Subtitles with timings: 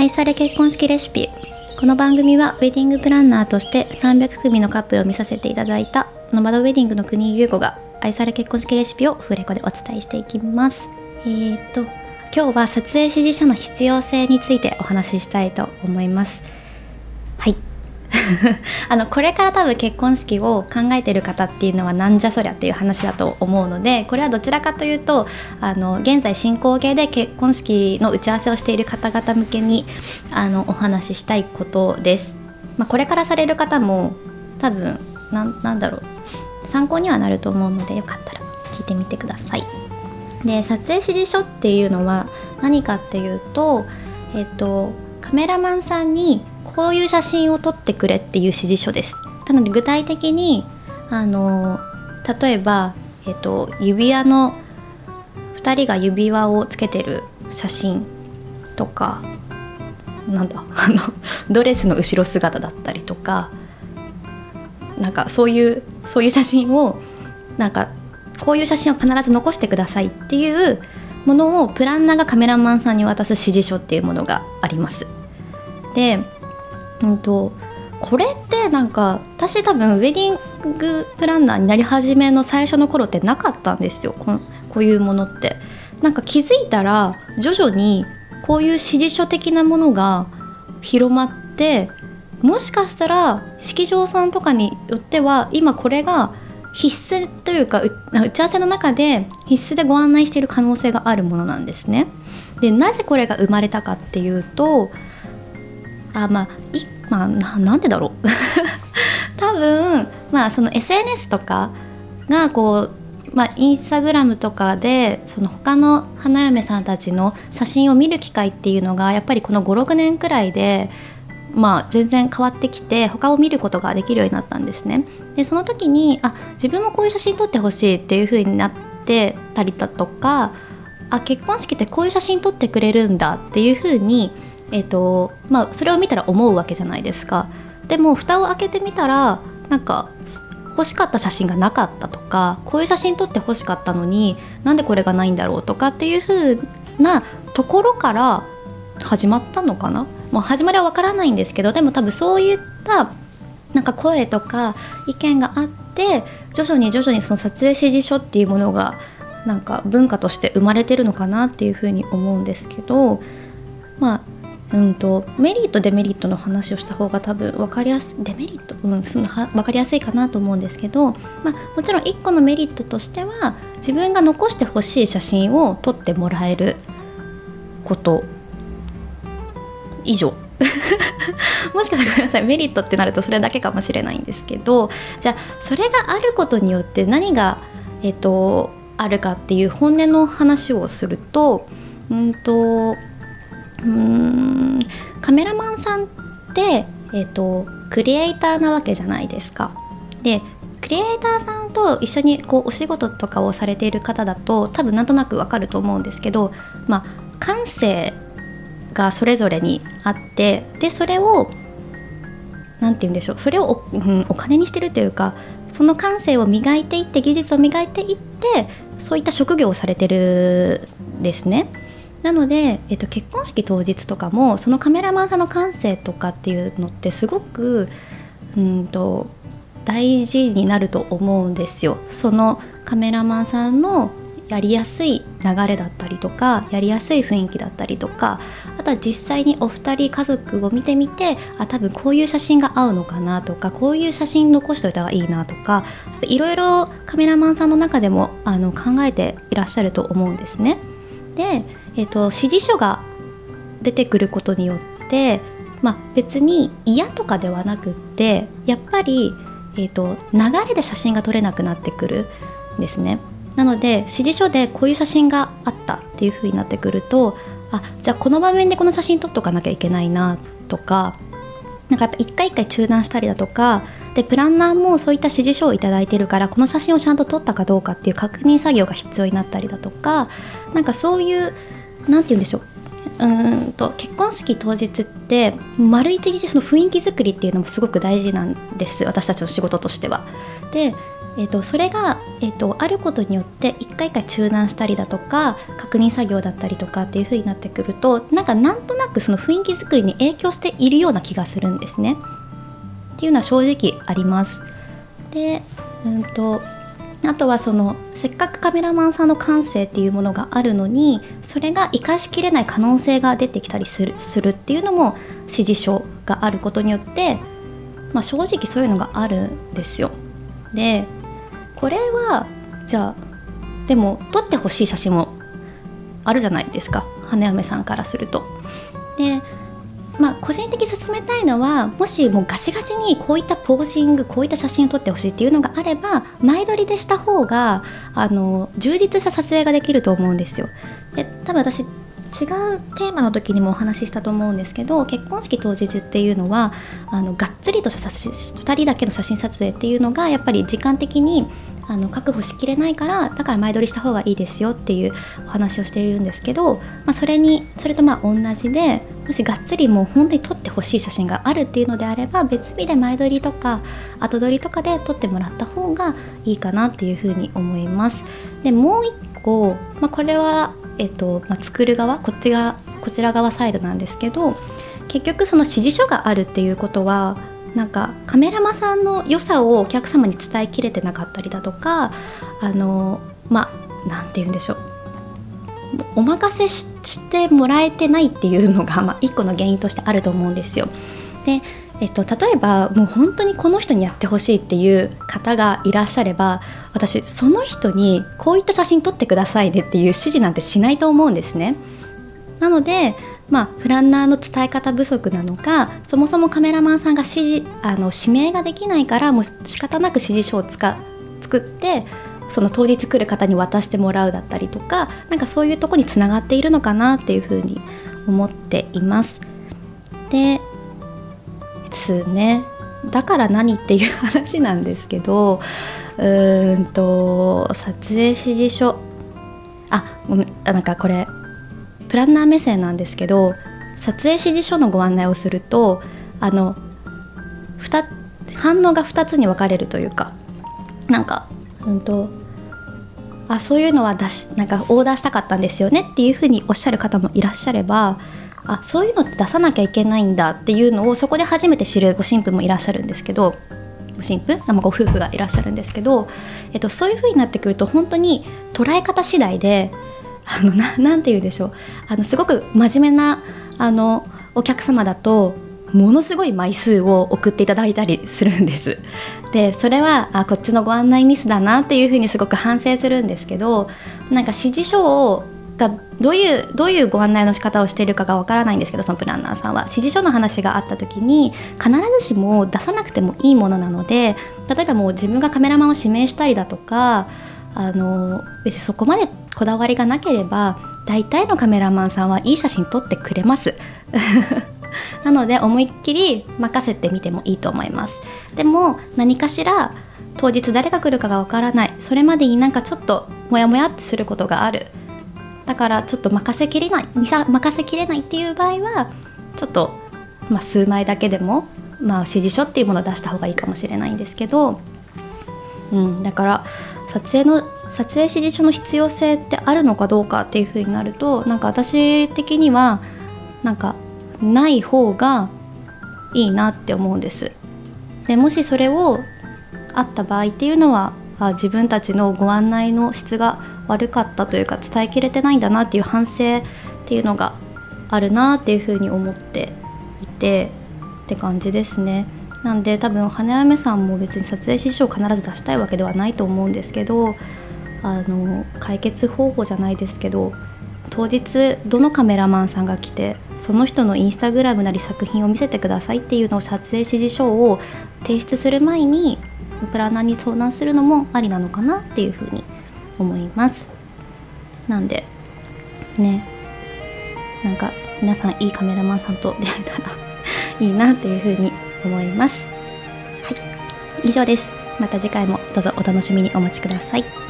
[0.00, 1.28] 愛され結婚式レシピ。
[1.78, 10.88] この番組はウェディングプランナーとして300組のカップルを見させていただいたノマドウェディングの国優子が愛され結婚式レシピをフレコでお伝えしていきます。
[11.26, 11.82] えーと
[12.34, 16.40] 今日は撮影指示書の必要性についてお話ししたいと思います。
[17.36, 17.69] はい。
[18.88, 25.26] あのこれから多分結婚式を考えてる方っていうのはなんじゃそりゃっていう話だと思うのでこれはどちらかというと
[25.60, 29.86] あの現在進行形で結婚式の打ち合わせをしている方々向けに
[30.32, 32.34] あのお話ししたいことです。
[32.76, 34.14] まあ、これからされる方も
[34.58, 34.98] 多分
[35.32, 36.02] なんだろう
[36.66, 38.40] 参考にはなると思うのでよかったら
[38.76, 39.64] 聞いてみてください。
[40.44, 42.26] で撮影指示書っていうのは
[42.62, 43.84] 何かっていうと、
[44.34, 49.16] えっと、カメラマンさんにこういう写真を撮ってくれっていう指示書です
[49.48, 50.64] なので具体的に
[51.10, 51.80] あの
[52.40, 52.94] 例えば、
[53.26, 54.54] えっと、指輪の
[55.56, 58.06] 2人が指輪をつけてる写真
[58.76, 59.22] とか
[60.28, 60.96] なんだあの
[61.50, 63.50] ドレスの後ろ姿だったりとか
[64.98, 67.00] なんかそういうそういう写真を
[67.58, 67.88] なんか
[68.40, 70.80] こういう写真を必ず残してくださいっていう
[71.26, 75.06] ものをプランナーがカメラマンさんに渡す指示書っていうものがあります。
[75.94, 76.20] で
[77.02, 77.52] うんと
[78.00, 85.56] これってなんか私多分ウェディングプランナーになり始めの最初の頃ってなかったんですよここういうものって。
[86.00, 88.06] なんか気づいたら徐々に
[88.46, 90.26] こういう指示書的なものが
[90.80, 91.90] 広まって
[92.42, 96.32] もしかしたら式場さんとかによっては今これが
[96.72, 102.06] 必須というか打ち合わせの中で必須でご案内している可能性があるものなんですね。
[102.60, 104.90] でなぜこれが生まれたかっていうと
[106.14, 108.26] あまあいまあなんでだろう
[109.36, 111.70] 多分まあその SNS とか
[112.28, 113.00] がこう
[113.32, 120.90] まあ、インスタグラムとかでその他の花嫁さんたちの写真を見る機会っていうのがやっぱりこの56年くらいで、
[121.54, 125.04] まあ、全然変わってきて他を見ることができるようになったんですね。
[125.36, 128.72] でその時にあ自分もこういう写真撮ってほしいっていう風になっ
[129.04, 130.52] てたりだとか
[131.10, 134.32] あ結婚式ってこういう写真撮ってくれるんだっていう風に
[134.72, 137.48] えーとまあ、それを見たら思うわけじゃないですか。
[137.88, 140.08] でも蓋を開けてみたらなんか
[140.70, 146.58] 欲しかった写真がなかったとかこういう写真撮って欲しかったのになんでこれがないんだろうとかっていう風
[146.98, 147.22] な
[147.52, 148.44] ところから
[149.02, 150.06] 始まったのかな。
[150.30, 153.10] もう始まりはわからないんですけどでも多分そういった
[153.74, 154.76] なんか声とか
[155.06, 156.22] 意見があって
[156.54, 158.98] 徐々に徐々にその撮影指示書っていうものが
[159.46, 163.20] なんか文化として生まれてるのかなっていうふうに思うんですけど
[163.98, 164.20] まあ
[164.72, 171.16] うんと、メリットデメリットの話をした方が多分分かりやすいデメリット、うん、そのは分かりやすいかなと思うんですけど、ま
[171.46, 176.76] あ、もちろん1個のメリットとしては自分が残してほしい写真を撮ってもらえる
[177.84, 178.22] こと
[180.04, 180.34] 以上。
[181.74, 182.44] もしかしたらごめんなさい。
[182.44, 187.58] メリットってなるとそれだけかもしれないんですけどじゃあそれがあることによって何が、
[188.02, 191.66] えっと、あるかっていう本音の話をすると
[192.10, 192.96] うんと
[193.84, 194.78] うん
[195.20, 196.06] カメラマンさんっ
[196.54, 199.72] て、えーと、クリエイターなわけじゃないですか。
[200.22, 200.40] で
[200.80, 206.52] クリエイターさんと一緒にこうお仕事とかをされている方だと多分なんとなくわかると思うんですけど、
[206.88, 208.12] まあ、感性
[208.92, 211.50] がそれぞれにあってでそれを
[212.80, 215.34] 何て言うんでしょうそれをお,、うん、お金にしてるというか
[215.68, 218.66] その感性を磨いていって技術を磨いていって
[218.98, 220.88] そういった職業をされてる
[221.18, 221.68] んですね。
[222.22, 227.88] なので、えっと、結婚式当日とかもそのカメラマンさんの感性とかっていうのってすごく
[228.56, 229.28] うんと
[229.84, 231.98] 大事になると思うんですよ。
[232.08, 234.10] そのカメラマンさんの
[234.48, 238.40] やりやすい流れだったりとかやりやすい雰囲気だったりとか
[238.78, 245.84] あとは実際にお二人家族を見てみてあ多分こういう写真が合うのかなとかこういう写真残しておいた方がいいなとか
[246.22, 250.78] いろいろカメラマンさんの中でもあの考えていらっしゃると思うんですね。
[251.34, 251.64] で
[251.96, 253.00] えーと、指示書が
[253.82, 254.78] 出てくることによっ
[255.08, 255.40] て、
[255.82, 259.32] まあ、別に嫌とかではなくってやっぱり、
[259.74, 262.26] えーと、流れで写真が撮れなくなってくる
[262.76, 263.18] んですね。
[263.56, 267.36] なので指示書でこういう写真があったっていう風になってくると
[267.72, 270.38] あじゃあこの場面でこの写真撮っとかなきゃいけないな
[270.68, 271.16] とか
[271.90, 273.82] なんかやっぱ一回一回中断したりだとか
[274.14, 280.28] でプランナーもそういった指示書を頂いてるからこの写真をちゃんと撮ったかどうかっていう確認作業が必要になったりだとか
[280.72, 281.52] なんかそういう
[282.08, 282.62] 何て言うんでしょう
[283.18, 290.24] うんと結婚式当日って丸一日その雰囲気作りっていうのもすごく大事なんです私たちの仕事としては。
[290.72, 290.94] で
[291.36, 302.16] えーと、それが、えーと、あることによって一回一回中断したりだとか確認作業だったりとかっていう風になってくるとなんかなんとなくその雰囲気作りに影響しているような気がするんですね。
[303.14, 304.58] っていうのは正直あります。
[305.30, 305.62] で、
[306.04, 306.60] うんと
[307.26, 317.36] あとはそのせっかくカメラマンさんの感性っていうものがあるのにそれが生かしきれない可能性が出てきたりするするっていうのも指示書があることによって、
[318.12, 320.10] まあ、正直そういうのがあるんですよ。
[320.74, 321.04] で
[321.76, 322.46] これは
[322.86, 325.28] じゃあでも撮ってほしい写真も
[326.24, 328.44] あるじゃないですか花嫁さんからすると。
[329.18, 329.42] で
[330.20, 337.82] まあ、個人的に進めたいのはもしもうガチガチにこういったポージングこういった写真を撮ってほしいっていうのがあれば前撮りでした方が
[338.14, 340.68] あの充実した撮影ができると思うんですよ。
[341.16, 341.86] で多分私
[342.30, 342.44] 違
[342.76, 346.72] うテーマの時にもお話ししたと思うんですけど結婚式当日っていうのは
[347.10, 351.46] あのがっつりとした2人だけの写真撮影っていうのがやっぱり時間的に
[351.90, 355.12] あの確保しきれないからだから前撮りした方がいいですよっていう
[355.44, 363.80] お話をしているんですけど、まあ、それにそれとまあ同じでもしがっつりもう本当に撮ってほしい写真があるっていうのであれば別日で前撮りとか
[364.20, 368.22] 後撮りとかで撮ってもらった方がいいかなっていうふうに思います。
[368.62, 369.12] でもう一
[369.42, 374.54] 個、まあ、これはえっとまあ、作る側こっちがこちら側サイドなんですけど
[375.08, 377.38] 結局その指示書があるっていうことは
[377.74, 382.12] なんかカメラマンさんの良さをお客様に伝えきれてなかったりだとか
[382.60, 383.70] あのまあ
[384.06, 384.78] 何て言うんでしょう
[386.16, 390.88] お任せしてもらえてないっていうのが、まあ、一個の原因としてあると思うんですよ。
[391.46, 391.62] で
[392.00, 396.62] えっと、例えばもう本当にこの人にやってほしいっていう方がいらっしゃれば
[396.94, 401.76] 私その人にこういった写真撮ってくださいねっていう指示なんてしないと思うんですね。
[402.58, 403.14] なので、
[403.48, 410.96] まあ、プランナーの伝え方不足なのかそもそもカメラマンさんが指示あの指名ができないからもう仕方なく指示書を使
[411.40, 412.04] 作って
[412.50, 417.80] その当日来る方に渡してもらうだったりとかなんかそういうとこにつながっているのかなっていうふうに
[418.26, 419.40] 思っています。
[420.30, 420.60] で
[422.08, 422.64] ですね。
[423.10, 425.60] だから何っていう話なんですけど
[426.18, 428.96] うーんと撮影指示書。
[429.90, 431.26] あごめんなんかこれ
[432.08, 433.54] プランナー目線なんですけど
[433.98, 436.00] 撮影指示書のご案内をすると
[436.38, 436.76] あの
[438.56, 440.32] 反応が2つに分かれるというか
[441.08, 441.48] なんか
[441.84, 442.28] うんと
[443.48, 448.20] あそういうのは出しなんかオーダーしたかったんですよねっていうふうにおっしゃる方もいらっしゃれば
[448.64, 453.54] あそういうのって出さなきゃいけないんだっていうのをそこで初めて知るご新婦もいらっしゃるんですけど
[454.16, 456.28] ご新婦ご夫婦がいらっしゃるんですけど、
[456.72, 459.90] えっと、そういう風になってくると本当に捉え方次第で
[460.44, 461.72] あのななて言うんでしょう
[462.08, 463.42] あのすごく真面目な
[463.78, 465.54] あのお客様だと
[465.92, 468.98] ものすごい枚数を送っていただいたりするんです。
[469.52, 473.90] でそれはあこっちのご案内ミスだなっていうふうにすごく反省するんですけど
[474.30, 475.44] なんか指示書を
[475.80, 479.82] がどういうどういうご案内の仕方をしているかがわからないんですけどそのプランナーさんは。
[479.82, 481.90] 指示書の話があった時に必
[482.20, 484.36] ずしも出さなくてもいいものなので
[484.68, 487.28] 例えばもう自分がカメラマンを指名したりだとか
[487.74, 493.74] あの別にそこまでこだわりがなければ大体のカメラマンさんはいい写真撮ってくれます。
[495.24, 498.20] なので思いっきり任せてみてもいいと思います。
[498.54, 499.92] でも何かしら
[500.36, 501.94] 当日誰が来るかがわからない。
[502.00, 504.86] それまでになんかちょっとモヤモヤってすることがある。
[505.70, 509.08] だからちょっと任せきれない任せきれないっていう場合は
[509.54, 509.92] ちょっと、
[510.48, 511.68] まあ、数枚だけでも、
[512.00, 514.80] まあ、指示書っていうものを出した方がいいかもしれないんですけど、
[515.92, 516.64] うん、だから
[517.06, 523.00] 撮影の撮影指示書の必要性ってあるのかどうかっていうふうになるとなんか私的には
[523.62, 523.94] なんか
[524.42, 525.50] ない方が
[526.34, 527.52] いいなって思うんです。
[528.26, 529.20] でもしそれを
[529.94, 536.62] あった場合っていうのはあ自分たちのご案内の質が悪かったというか伝えきれてないんだなっていう反省っ
[537.06, 537.54] ていうのが
[538.10, 539.72] あるなっていうふうに思って
[540.22, 540.70] いて
[541.24, 542.26] って感じですね。
[542.62, 547.34] なんで多分花嫁さんも別に撮影指示書を必ず出したいわけではないと思うんですけど
[548.02, 550.52] あの解決方法じゃないですけど
[551.08, 557.80] 当日どのカメラマンさんが来てその人のインスタグラムなり作品を見せてくださいっていうのを撮影指示書を
[558.22, 559.38] 提出する前に
[559.86, 562.64] プランナーに相談するのもありなのかなっていうふうに
[563.18, 563.86] 思います。
[564.88, 565.24] なんで
[566.18, 566.44] ね
[567.64, 570.10] なんか皆さんいいカメラマンさんと出会えたら
[570.80, 571.72] いいなっていうふうに
[572.04, 572.64] 思います。
[573.44, 573.50] は
[574.24, 574.70] い以上です。
[574.98, 577.49] また次回もどうぞお楽しみにお待ちください。